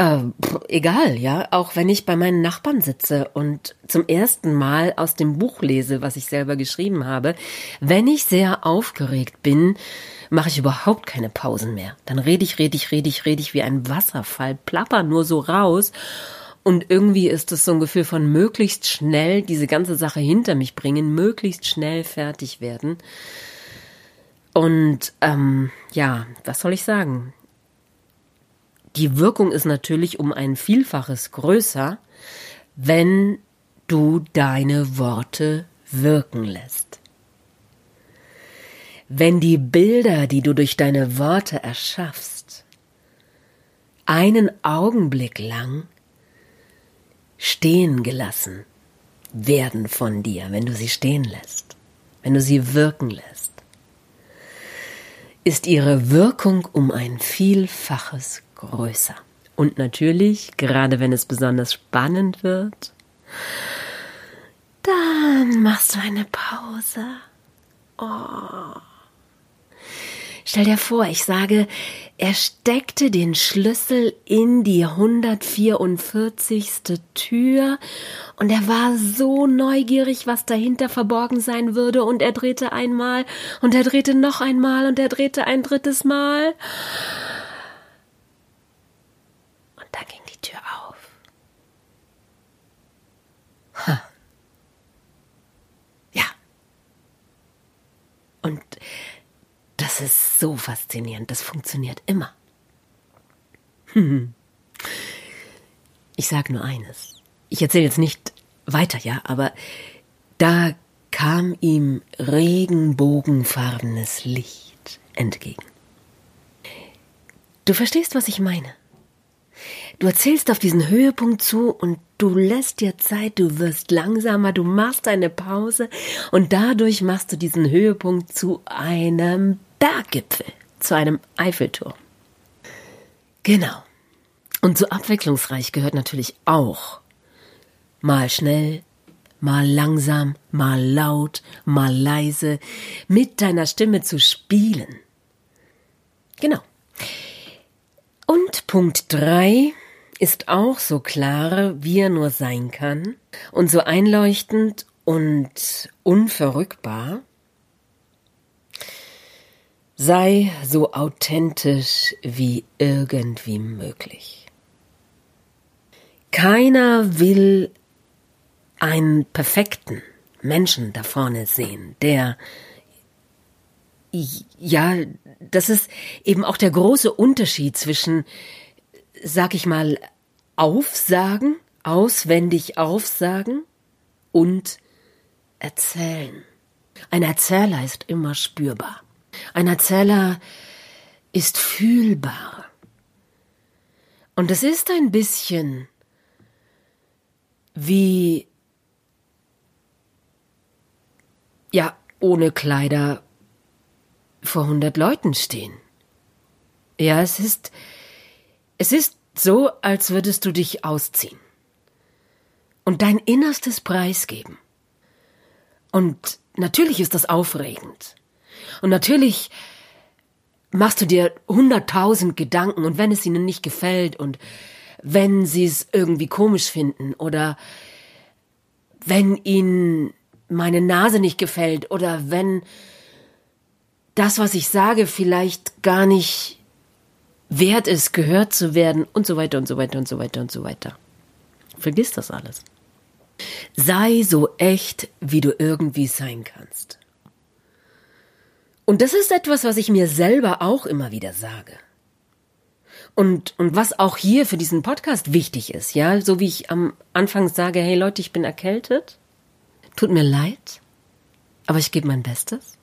äh, 0.00 0.22
egal, 0.68 1.18
ja, 1.18 1.46
auch 1.50 1.76
wenn 1.76 1.90
ich 1.90 2.06
bei 2.06 2.16
meinen 2.16 2.40
Nachbarn 2.40 2.80
sitze 2.80 3.28
und 3.34 3.76
zum 3.86 4.08
ersten 4.08 4.54
Mal 4.54 4.94
aus 4.96 5.14
dem 5.14 5.38
Buch 5.38 5.60
lese, 5.60 6.00
was 6.00 6.16
ich 6.16 6.24
selber 6.24 6.56
geschrieben 6.56 7.04
habe, 7.04 7.34
wenn 7.80 8.06
ich 8.06 8.24
sehr 8.24 8.64
aufgeregt 8.64 9.42
bin, 9.42 9.76
mache 10.30 10.48
ich 10.48 10.56
überhaupt 10.56 11.06
keine 11.06 11.28
Pausen 11.28 11.74
mehr. 11.74 11.98
Dann 12.06 12.18
rede 12.18 12.44
ich, 12.44 12.58
rede 12.58 12.76
ich, 12.76 12.90
rede 12.92 13.10
ich, 13.10 13.26
rede 13.26 13.42
ich 13.42 13.52
wie 13.52 13.60
ein 13.60 13.90
Wasserfall, 13.90 14.56
plapper 14.64 15.02
nur 15.02 15.24
so 15.24 15.40
raus. 15.40 15.92
Und 16.62 16.86
irgendwie 16.88 17.28
ist 17.28 17.52
es 17.52 17.66
so 17.66 17.72
ein 17.72 17.80
Gefühl 17.80 18.04
von 18.04 18.24
möglichst 18.32 18.88
schnell 18.88 19.42
diese 19.42 19.66
ganze 19.66 19.96
Sache 19.96 20.20
hinter 20.20 20.54
mich 20.54 20.74
bringen, 20.74 21.14
möglichst 21.14 21.66
schnell 21.66 22.04
fertig 22.04 22.62
werden. 22.62 22.96
Und 24.54 25.12
ähm, 25.20 25.70
ja, 25.92 26.26
was 26.46 26.60
soll 26.60 26.72
ich 26.72 26.84
sagen? 26.84 27.34
Die 28.96 29.18
Wirkung 29.18 29.52
ist 29.52 29.66
natürlich 29.66 30.18
um 30.18 30.32
ein 30.32 30.56
Vielfaches 30.56 31.30
größer, 31.30 31.98
wenn 32.76 33.38
du 33.86 34.24
deine 34.32 34.98
Worte 34.98 35.66
wirken 35.90 36.44
lässt. 36.44 37.00
Wenn 39.08 39.40
die 39.40 39.58
Bilder, 39.58 40.26
die 40.26 40.40
du 40.40 40.54
durch 40.54 40.76
deine 40.76 41.18
Worte 41.18 41.62
erschaffst, 41.62 42.64
einen 44.06 44.50
Augenblick 44.62 45.38
lang 45.38 45.84
stehen 47.38 48.02
gelassen 48.02 48.64
werden 49.32 49.88
von 49.88 50.22
dir, 50.22 50.48
wenn 50.50 50.66
du 50.66 50.72
sie 50.74 50.88
stehen 50.88 51.24
lässt, 51.24 51.76
wenn 52.22 52.34
du 52.34 52.40
sie 52.40 52.74
wirken 52.74 53.10
lässt, 53.10 53.52
ist 55.42 55.66
ihre 55.66 56.10
Wirkung 56.10 56.68
um 56.72 56.90
ein 56.90 57.18
Vielfaches 57.18 58.42
größer. 58.60 59.14
Und 59.56 59.78
natürlich, 59.78 60.52
gerade 60.56 61.00
wenn 61.00 61.12
es 61.12 61.26
besonders 61.26 61.72
spannend 61.74 62.42
wird, 62.42 62.92
dann 64.82 65.62
machst 65.62 65.94
du 65.94 66.00
eine 66.00 66.26
Pause. 66.30 67.04
Oh. 67.98 68.80
Stell 70.44 70.64
dir 70.64 70.78
vor, 70.78 71.04
ich 71.04 71.24
sage, 71.24 71.68
er 72.16 72.34
steckte 72.34 73.10
den 73.10 73.34
Schlüssel 73.34 74.14
in 74.24 74.64
die 74.64 74.84
144. 74.84 76.70
Tür 77.14 77.78
und 78.36 78.50
er 78.50 78.66
war 78.66 78.96
so 78.96 79.46
neugierig, 79.46 80.26
was 80.26 80.46
dahinter 80.46 80.88
verborgen 80.88 81.40
sein 81.40 81.74
würde 81.74 82.02
und 82.02 82.20
er 82.20 82.32
drehte 82.32 82.72
einmal 82.72 83.26
und 83.60 83.74
er 83.74 83.84
drehte 83.84 84.14
noch 84.14 84.40
einmal 84.40 84.86
und 84.86 84.98
er 84.98 85.08
drehte 85.08 85.46
ein 85.46 85.62
drittes 85.62 86.04
Mal. 86.04 86.54
da 89.92 90.00
ging 90.00 90.20
die 90.28 90.38
Tür 90.40 90.60
auf. 90.86 90.96
Ha. 93.86 94.02
Ja. 96.12 96.24
Und 98.42 98.62
ist 100.00 100.40
so 100.40 100.56
faszinierend. 100.56 101.30
Das 101.30 101.42
funktioniert 101.42 102.02
immer. 102.06 102.32
Ich 106.16 106.28
sage 106.28 106.52
nur 106.52 106.62
eines. 106.62 107.14
Ich 107.48 107.62
erzähle 107.62 107.84
jetzt 107.84 107.96
nicht 107.96 108.34
weiter, 108.66 108.98
ja, 108.98 109.22
aber 109.24 109.54
da 110.36 110.74
kam 111.10 111.56
ihm 111.60 112.02
regenbogenfarbenes 112.18 114.26
Licht 114.26 115.00
entgegen. 115.14 115.64
Du 117.64 117.72
verstehst, 117.72 118.14
was 118.14 118.28
ich 118.28 118.38
meine? 118.38 118.74
Du 119.98 120.06
erzählst 120.06 120.50
auf 120.50 120.58
diesen 120.58 120.88
Höhepunkt 120.88 121.42
zu 121.42 121.74
und 121.74 121.98
du 122.18 122.36
lässt 122.36 122.80
dir 122.80 122.98
Zeit, 122.98 123.38
du 123.38 123.58
wirst 123.58 123.90
langsamer, 123.90 124.52
du 124.52 124.64
machst 124.64 125.08
eine 125.08 125.30
Pause 125.30 125.88
und 126.32 126.52
dadurch 126.52 127.02
machst 127.02 127.32
du 127.32 127.36
diesen 127.36 127.70
Höhepunkt 127.70 128.32
zu 128.32 128.62
einem 128.64 129.58
Berggipfel, 129.80 130.46
zu 130.78 130.94
einem 130.94 131.18
Eiffelturm. 131.36 131.94
Genau. 133.42 133.82
Und 134.60 134.78
so 134.78 134.86
abwechslungsreich 134.88 135.72
gehört 135.72 135.94
natürlich 135.94 136.36
auch 136.44 137.00
mal 138.00 138.28
schnell, 138.28 138.82
mal 139.40 139.66
langsam, 139.66 140.36
mal 140.50 140.80
laut, 140.80 141.42
mal 141.64 141.92
leise, 141.92 142.60
mit 143.08 143.40
deiner 143.40 143.66
Stimme 143.66 144.02
zu 144.02 144.18
spielen. 144.20 144.96
Genau. 146.40 146.60
Und 148.26 148.66
Punkt 148.66 149.12
drei 149.12 149.72
ist 150.18 150.48
auch 150.48 150.78
so 150.78 151.00
klar, 151.00 151.82
wie 151.82 152.00
er 152.00 152.10
nur 152.10 152.30
sein 152.30 152.70
kann 152.70 153.16
und 153.52 153.70
so 153.70 153.80
einleuchtend 153.80 154.86
und 155.04 155.88
unverrückbar. 156.02 157.22
Sei 160.02 160.50
so 160.64 160.94
authentisch 160.94 162.14
wie 162.22 162.64
irgendwie 162.78 163.58
möglich. 163.58 164.46
Keiner 166.30 167.18
will 167.18 167.70
einen 168.78 169.26
perfekten, 169.26 170.00
Menschen 170.40 170.94
da 170.94 171.02
vorne 171.02 171.44
sehen, 171.44 171.96
der 172.00 172.38
ja, 174.10 174.94
das 175.38 175.68
ist 175.68 175.90
eben 176.24 176.46
auch 176.46 176.56
der 176.56 176.70
große 176.70 177.12
Unterschied 177.12 177.76
zwischen, 177.76 178.24
sag 179.22 179.52
ich 179.52 179.66
mal, 179.66 179.98
Aufsagen, 180.56 181.56
auswendig 181.82 182.78
aufsagen 182.78 183.64
und 184.32 184.78
erzählen. 185.58 186.42
Ein 187.10 187.22
Erzähler 187.22 187.84
ist 187.84 188.06
immer 188.08 188.34
spürbar. 188.34 189.02
Ein 189.54 189.66
Erzähler 189.66 190.40
ist 191.32 191.58
fühlbar. 191.58 192.66
Und 194.36 194.50
es 194.50 194.62
ist 194.62 194.90
ein 194.90 195.10
bisschen 195.10 195.88
wie 197.74 198.48
ja, 201.72 201.96
ohne 202.18 202.52
Kleider 202.52 203.22
vor 204.42 204.66
hundert 204.66 204.96
Leuten 204.96 205.34
stehen. 205.34 205.74
Ja, 206.98 207.22
es 207.22 207.38
ist, 207.38 207.70
es 208.78 208.92
ist 208.92 209.16
so, 209.34 209.70
als 209.82 210.10
würdest 210.10 210.44
du 210.44 210.52
dich 210.52 210.84
ausziehen 210.84 211.38
und 212.84 213.02
dein 213.02 213.18
Innerstes 213.18 213.80
preisgeben. 213.80 214.58
Und 215.92 216.38
natürlich 216.56 217.00
ist 217.00 217.14
das 217.14 217.28
aufregend. 217.28 218.16
Und 218.82 218.90
natürlich 218.90 219.50
machst 220.70 221.00
du 221.00 221.06
dir 221.06 221.32
hunderttausend 221.48 222.36
Gedanken 222.36 222.84
und 222.84 222.98
wenn 222.98 223.12
es 223.12 223.26
ihnen 223.26 223.44
nicht 223.44 223.62
gefällt 223.62 224.16
und 224.16 224.38
wenn 225.02 225.46
sie 225.46 225.64
es 225.64 225.88
irgendwie 225.92 226.26
komisch 226.26 226.70
finden 226.70 227.14
oder 227.14 227.56
wenn 229.04 229.36
ihnen 229.44 230.12
meine 230.48 230.80
Nase 230.80 231.20
nicht 231.20 231.38
gefällt 231.38 231.90
oder 231.90 232.30
wenn 232.30 232.62
das, 234.14 234.38
was 234.38 234.54
ich 234.54 234.68
sage, 234.68 235.06
vielleicht 235.06 235.82
gar 235.82 236.06
nicht 236.06 236.58
wert 237.48 237.86
ist, 237.88 238.12
gehört 238.12 238.52
zu 238.52 238.74
werden 238.74 239.06
und 239.12 239.26
so 239.26 239.36
weiter 239.36 239.58
und 239.58 239.66
so 239.66 239.76
weiter 239.76 239.98
und 239.98 240.08
so 240.08 240.18
weiter 240.18 240.40
und 240.40 240.50
so 240.50 240.62
weiter. 240.62 240.96
Vergiss 241.78 242.12
das 242.12 242.30
alles. 242.30 242.62
Sei 243.76 244.22
so 244.22 244.50
echt, 244.58 245.08
wie 245.20 245.40
du 245.40 245.54
irgendwie 245.58 246.06
sein 246.06 246.44
kannst. 246.44 246.99
Und 248.90 249.02
das 249.02 249.12
ist 249.12 249.30
etwas, 249.30 249.62
was 249.62 249.76
ich 249.76 249.88
mir 249.88 250.08
selber 250.08 250.62
auch 250.62 250.84
immer 250.84 251.12
wieder 251.12 251.32
sage. 251.32 251.78
Und, 253.14 253.54
und 253.56 253.76
was 253.76 253.96
auch 253.96 254.16
hier 254.16 254.46
für 254.46 254.56
diesen 254.56 254.82
Podcast 254.82 255.32
wichtig 255.32 255.72
ist, 255.72 255.94
ja, 255.94 256.20
so 256.20 256.40
wie 256.40 256.48
ich 256.48 256.72
am 256.72 256.94
Anfang 257.12 257.48
sage, 257.48 257.78
hey 257.78 257.94
Leute, 257.94 258.20
ich 258.20 258.32
bin 258.32 258.42
erkältet, 258.42 259.16
tut 259.94 260.10
mir 260.10 260.24
leid, 260.24 260.80
aber 261.68 261.78
ich 261.78 261.92
gebe 261.92 262.08
mein 262.08 262.24
Bestes. 262.24 262.78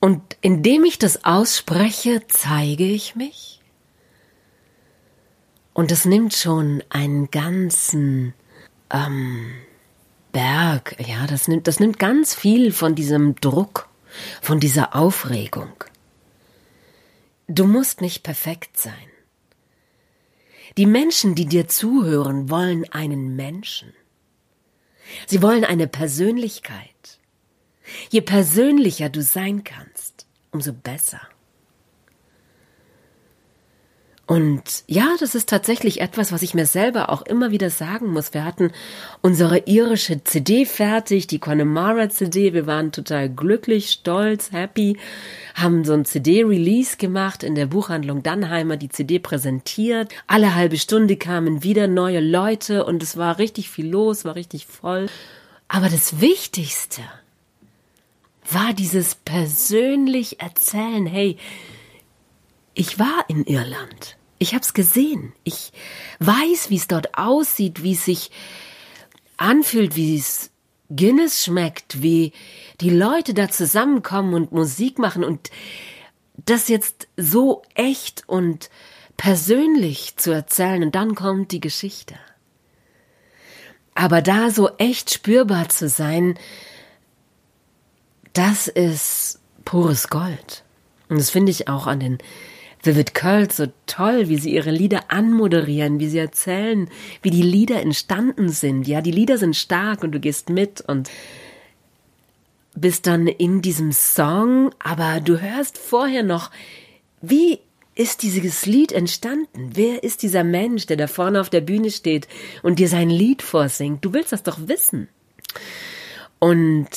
Und 0.00 0.36
indem 0.40 0.82
ich 0.82 0.98
das 0.98 1.24
ausspreche, 1.24 2.22
zeige 2.26 2.86
ich 2.86 3.14
mich. 3.14 3.60
Und 5.74 5.92
das 5.92 6.06
nimmt 6.06 6.34
schon 6.34 6.82
einen 6.88 7.30
ganzen 7.30 8.34
ähm, 8.90 9.52
Berg, 10.36 10.96
ja, 10.98 11.26
das 11.26 11.48
nimmt, 11.48 11.66
das 11.66 11.80
nimmt 11.80 11.98
ganz 11.98 12.34
viel 12.34 12.70
von 12.70 12.94
diesem 12.94 13.36
Druck, 13.36 13.88
von 14.42 14.60
dieser 14.60 14.94
Aufregung. 14.94 15.72
Du 17.48 17.64
musst 17.64 18.02
nicht 18.02 18.22
perfekt 18.22 18.76
sein. 18.76 19.08
Die 20.76 20.84
Menschen, 20.84 21.34
die 21.36 21.46
dir 21.46 21.68
zuhören, 21.68 22.50
wollen 22.50 22.84
einen 22.92 23.34
Menschen. 23.34 23.94
Sie 25.26 25.40
wollen 25.40 25.64
eine 25.64 25.86
Persönlichkeit. 25.86 27.18
Je 28.10 28.20
persönlicher 28.20 29.08
du 29.08 29.22
sein 29.22 29.64
kannst, 29.64 30.26
umso 30.50 30.74
besser. 30.74 31.22
Und 34.26 34.82
ja, 34.88 35.14
das 35.20 35.36
ist 35.36 35.48
tatsächlich 35.48 36.00
etwas, 36.00 36.32
was 36.32 36.42
ich 36.42 36.52
mir 36.52 36.66
selber 36.66 37.10
auch 37.10 37.22
immer 37.22 37.52
wieder 37.52 37.70
sagen 37.70 38.12
muss. 38.12 38.34
Wir 38.34 38.44
hatten 38.44 38.72
unsere 39.22 39.58
irische 39.66 40.24
CD 40.24 40.66
fertig, 40.66 41.28
die 41.28 41.38
Connemara 41.38 42.10
CD. 42.10 42.52
Wir 42.52 42.66
waren 42.66 42.90
total 42.90 43.28
glücklich, 43.28 43.92
stolz, 43.92 44.50
happy, 44.50 44.98
haben 45.54 45.84
so 45.84 45.92
ein 45.92 46.04
CD-Release 46.04 46.96
gemacht 46.96 47.44
in 47.44 47.54
der 47.54 47.66
Buchhandlung 47.66 48.24
Dannheimer, 48.24 48.76
die 48.76 48.88
CD 48.88 49.20
präsentiert. 49.20 50.12
Alle 50.26 50.56
halbe 50.56 50.76
Stunde 50.76 51.16
kamen 51.16 51.62
wieder 51.62 51.86
neue 51.86 52.20
Leute 52.20 52.84
und 52.84 53.04
es 53.04 53.16
war 53.16 53.38
richtig 53.38 53.70
viel 53.70 53.86
los, 53.86 54.24
war 54.24 54.34
richtig 54.34 54.66
voll. 54.66 55.06
Aber 55.68 55.88
das 55.88 56.20
Wichtigste 56.20 57.02
war 58.50 58.72
dieses 58.72 59.14
persönlich 59.14 60.40
erzählen, 60.40 61.06
hey, 61.06 61.36
ich 62.76 62.98
war 62.98 63.24
in 63.28 63.44
Irland. 63.44 64.16
Ich 64.38 64.54
hab's 64.54 64.74
gesehen. 64.74 65.32
Ich 65.44 65.72
weiß, 66.20 66.68
wie 66.68 66.76
es 66.76 66.86
dort 66.86 67.16
aussieht, 67.18 67.82
wie 67.82 67.94
es 67.94 68.04
sich 68.04 68.30
anfühlt, 69.38 69.96
wie 69.96 70.16
es 70.16 70.50
Guinness 70.94 71.42
schmeckt, 71.42 72.02
wie 72.02 72.32
die 72.80 72.90
Leute 72.90 73.32
da 73.32 73.48
zusammenkommen 73.48 74.34
und 74.34 74.52
Musik 74.52 74.98
machen 74.98 75.24
und 75.24 75.50
das 76.44 76.68
jetzt 76.68 77.08
so 77.16 77.62
echt 77.74 78.24
und 78.28 78.68
persönlich 79.16 80.16
zu 80.18 80.30
erzählen 80.30 80.82
und 80.82 80.94
dann 80.94 81.14
kommt 81.14 81.52
die 81.52 81.60
Geschichte. 81.60 82.14
Aber 83.94 84.20
da 84.20 84.50
so 84.50 84.68
echt 84.76 85.12
spürbar 85.14 85.70
zu 85.70 85.88
sein, 85.88 86.38
das 88.34 88.68
ist 88.68 89.40
pures 89.64 90.08
Gold. 90.08 90.62
Und 91.08 91.18
das 91.18 91.30
finde 91.30 91.50
ich 91.50 91.68
auch 91.68 91.86
an 91.86 92.00
den 92.00 92.18
Vivid 92.82 93.14
Curls 93.14 93.56
so 93.56 93.66
toll, 93.86 94.28
wie 94.28 94.36
sie 94.36 94.54
ihre 94.54 94.70
Lieder 94.70 95.10
anmoderieren, 95.10 95.98
wie 95.98 96.08
sie 96.08 96.18
erzählen, 96.18 96.88
wie 97.22 97.30
die 97.30 97.42
Lieder 97.42 97.80
entstanden 97.80 98.48
sind. 98.48 98.86
Ja, 98.86 99.00
die 99.00 99.10
Lieder 99.10 99.38
sind 99.38 99.56
stark 99.56 100.02
und 100.04 100.12
du 100.12 100.20
gehst 100.20 100.50
mit 100.50 100.80
und 100.80 101.10
bist 102.74 103.06
dann 103.06 103.26
in 103.26 103.62
diesem 103.62 103.92
Song, 103.92 104.70
aber 104.78 105.20
du 105.20 105.40
hörst 105.40 105.78
vorher 105.78 106.22
noch, 106.22 106.50
wie 107.22 107.60
ist 107.94 108.22
dieses 108.22 108.66
Lied 108.66 108.92
entstanden? 108.92 109.70
Wer 109.74 110.04
ist 110.04 110.22
dieser 110.22 110.44
Mensch, 110.44 110.86
der 110.86 110.98
da 110.98 111.06
vorne 111.06 111.40
auf 111.40 111.48
der 111.48 111.62
Bühne 111.62 111.90
steht 111.90 112.28
und 112.62 112.78
dir 112.78 112.88
sein 112.88 113.08
Lied 113.08 113.40
vorsingt? 113.40 114.04
Du 114.04 114.12
willst 114.12 114.32
das 114.32 114.42
doch 114.42 114.58
wissen. 114.68 115.08
Und 116.38 116.88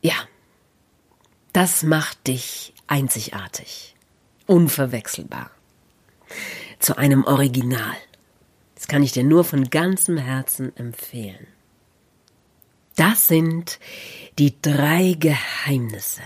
ja, 0.00 0.14
das 1.52 1.82
macht 1.82 2.26
dich 2.26 2.72
einzigartig, 2.86 3.95
unverwechselbar, 4.46 5.50
zu 6.78 6.96
einem 6.96 7.24
Original. 7.24 7.96
Das 8.74 8.88
kann 8.88 9.02
ich 9.02 9.12
dir 9.12 9.24
nur 9.24 9.44
von 9.44 9.70
ganzem 9.70 10.16
Herzen 10.16 10.76
empfehlen. 10.76 11.46
Das 12.96 13.28
sind 13.28 13.78
die 14.38 14.54
drei 14.60 15.16
Geheimnisse. 15.18 16.22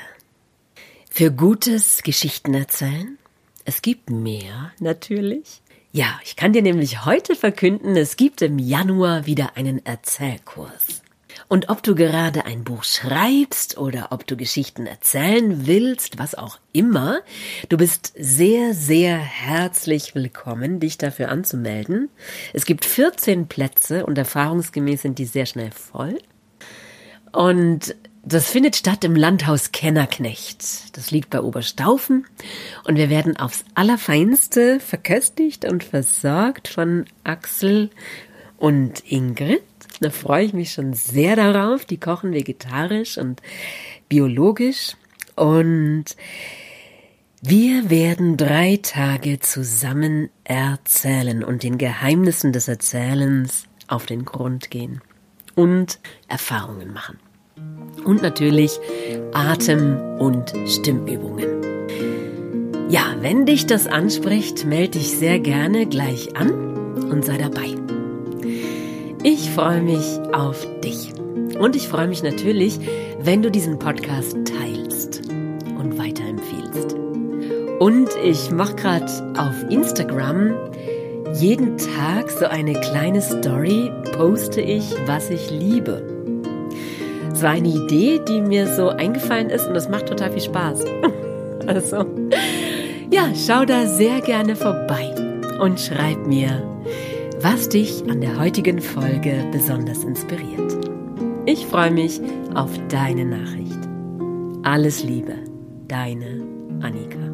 Für 1.10 1.32
gutes 1.32 2.02
Geschichten 2.02 2.54
erzählen. 2.54 3.18
Es 3.64 3.82
gibt 3.82 4.10
mehr, 4.10 4.72
natürlich. 4.78 5.62
Ja, 5.92 6.20
ich 6.24 6.36
kann 6.36 6.52
dir 6.52 6.62
nämlich 6.62 7.04
heute 7.04 7.34
verkünden, 7.34 7.96
es 7.96 8.16
gibt 8.16 8.42
im 8.42 8.58
Januar 8.60 9.26
wieder 9.26 9.56
einen 9.56 9.84
Erzählkurs. 9.84 11.02
Und 11.50 11.68
ob 11.68 11.82
du 11.82 11.96
gerade 11.96 12.44
ein 12.44 12.62
Buch 12.62 12.84
schreibst 12.84 13.76
oder 13.76 14.12
ob 14.12 14.24
du 14.24 14.36
Geschichten 14.36 14.86
erzählen 14.86 15.66
willst, 15.66 16.16
was 16.16 16.36
auch 16.36 16.60
immer, 16.72 17.22
du 17.68 17.76
bist 17.76 18.12
sehr, 18.16 18.72
sehr 18.72 19.18
herzlich 19.18 20.14
willkommen, 20.14 20.78
dich 20.78 20.96
dafür 20.96 21.28
anzumelden. 21.28 22.08
Es 22.52 22.66
gibt 22.66 22.84
14 22.84 23.48
Plätze 23.48 24.06
und 24.06 24.16
erfahrungsgemäß 24.16 25.02
sind 25.02 25.18
die 25.18 25.24
sehr 25.24 25.44
schnell 25.44 25.72
voll. 25.72 26.20
Und 27.32 27.96
das 28.22 28.48
findet 28.48 28.76
statt 28.76 29.02
im 29.02 29.16
Landhaus 29.16 29.72
Kennerknecht. 29.72 30.96
Das 30.96 31.10
liegt 31.10 31.30
bei 31.30 31.40
Oberstaufen 31.40 32.26
und 32.84 32.94
wir 32.94 33.10
werden 33.10 33.36
aufs 33.36 33.64
Allerfeinste 33.74 34.78
verköstigt 34.78 35.64
und 35.64 35.82
versorgt 35.82 36.68
von 36.68 37.06
Axel 37.24 37.90
und 38.60 39.02
Ingrid. 39.10 39.62
Da 40.00 40.10
freue 40.10 40.44
ich 40.44 40.52
mich 40.52 40.72
schon 40.72 40.94
sehr 40.94 41.34
darauf. 41.34 41.84
Die 41.84 41.98
kochen 41.98 42.32
vegetarisch 42.32 43.18
und 43.18 43.42
biologisch. 44.08 44.96
Und 45.34 46.04
wir 47.42 47.90
werden 47.90 48.36
drei 48.36 48.78
Tage 48.82 49.40
zusammen 49.40 50.28
erzählen 50.44 51.42
und 51.42 51.62
den 51.62 51.78
Geheimnissen 51.78 52.52
des 52.52 52.68
Erzählens 52.68 53.64
auf 53.88 54.06
den 54.06 54.24
Grund 54.24 54.70
gehen 54.70 55.00
und 55.56 55.98
Erfahrungen 56.28 56.92
machen. 56.92 57.18
Und 58.04 58.22
natürlich 58.22 58.78
Atem- 59.32 60.18
und 60.18 60.52
Stimmübungen. 60.66 61.48
Ja, 62.90 63.16
wenn 63.20 63.46
dich 63.46 63.66
das 63.66 63.86
anspricht, 63.86 64.64
melde 64.66 64.98
dich 64.98 65.16
sehr 65.16 65.38
gerne 65.38 65.86
gleich 65.86 66.36
an 66.36 66.50
und 67.10 67.24
sei 67.24 67.38
dabei. 67.38 67.99
Ich 69.22 69.50
freue 69.50 69.82
mich 69.82 70.18
auf 70.32 70.66
dich. 70.82 71.12
Und 71.58 71.76
ich 71.76 71.88
freue 71.88 72.08
mich 72.08 72.22
natürlich, 72.22 72.80
wenn 73.20 73.42
du 73.42 73.50
diesen 73.50 73.78
Podcast 73.78 74.34
teilst 74.46 75.28
und 75.78 75.98
weiterempfiehlst. 75.98 76.96
Und 77.78 78.08
ich 78.24 78.50
mache 78.50 78.76
gerade 78.76 79.34
auf 79.36 79.70
Instagram 79.70 80.54
jeden 81.34 81.76
Tag 81.76 82.30
so 82.30 82.46
eine 82.46 82.72
kleine 82.72 83.20
Story, 83.20 83.92
poste 84.16 84.62
ich, 84.62 84.94
was 85.04 85.28
ich 85.28 85.50
liebe. 85.50 86.02
Es 87.30 87.42
war 87.42 87.50
eine 87.50 87.68
Idee, 87.68 88.22
die 88.26 88.40
mir 88.40 88.74
so 88.74 88.88
eingefallen 88.88 89.50
ist 89.50 89.66
und 89.66 89.74
das 89.74 89.90
macht 89.90 90.06
total 90.06 90.32
viel 90.32 90.42
Spaß. 90.42 90.84
Also, 91.66 92.06
ja, 93.12 93.28
schau 93.36 93.66
da 93.66 93.86
sehr 93.86 94.22
gerne 94.22 94.56
vorbei 94.56 95.14
und 95.60 95.78
schreib 95.78 96.26
mir, 96.26 96.79
was 97.42 97.70
dich 97.70 98.02
an 98.10 98.20
der 98.20 98.38
heutigen 98.38 98.80
Folge 98.80 99.46
besonders 99.50 100.04
inspiriert. 100.04 100.76
Ich 101.46 101.66
freue 101.66 101.90
mich 101.90 102.20
auf 102.54 102.70
deine 102.88 103.24
Nachricht. 103.24 103.78
Alles 104.62 105.02
Liebe, 105.02 105.34
deine 105.88 106.42
Annika. 106.82 107.29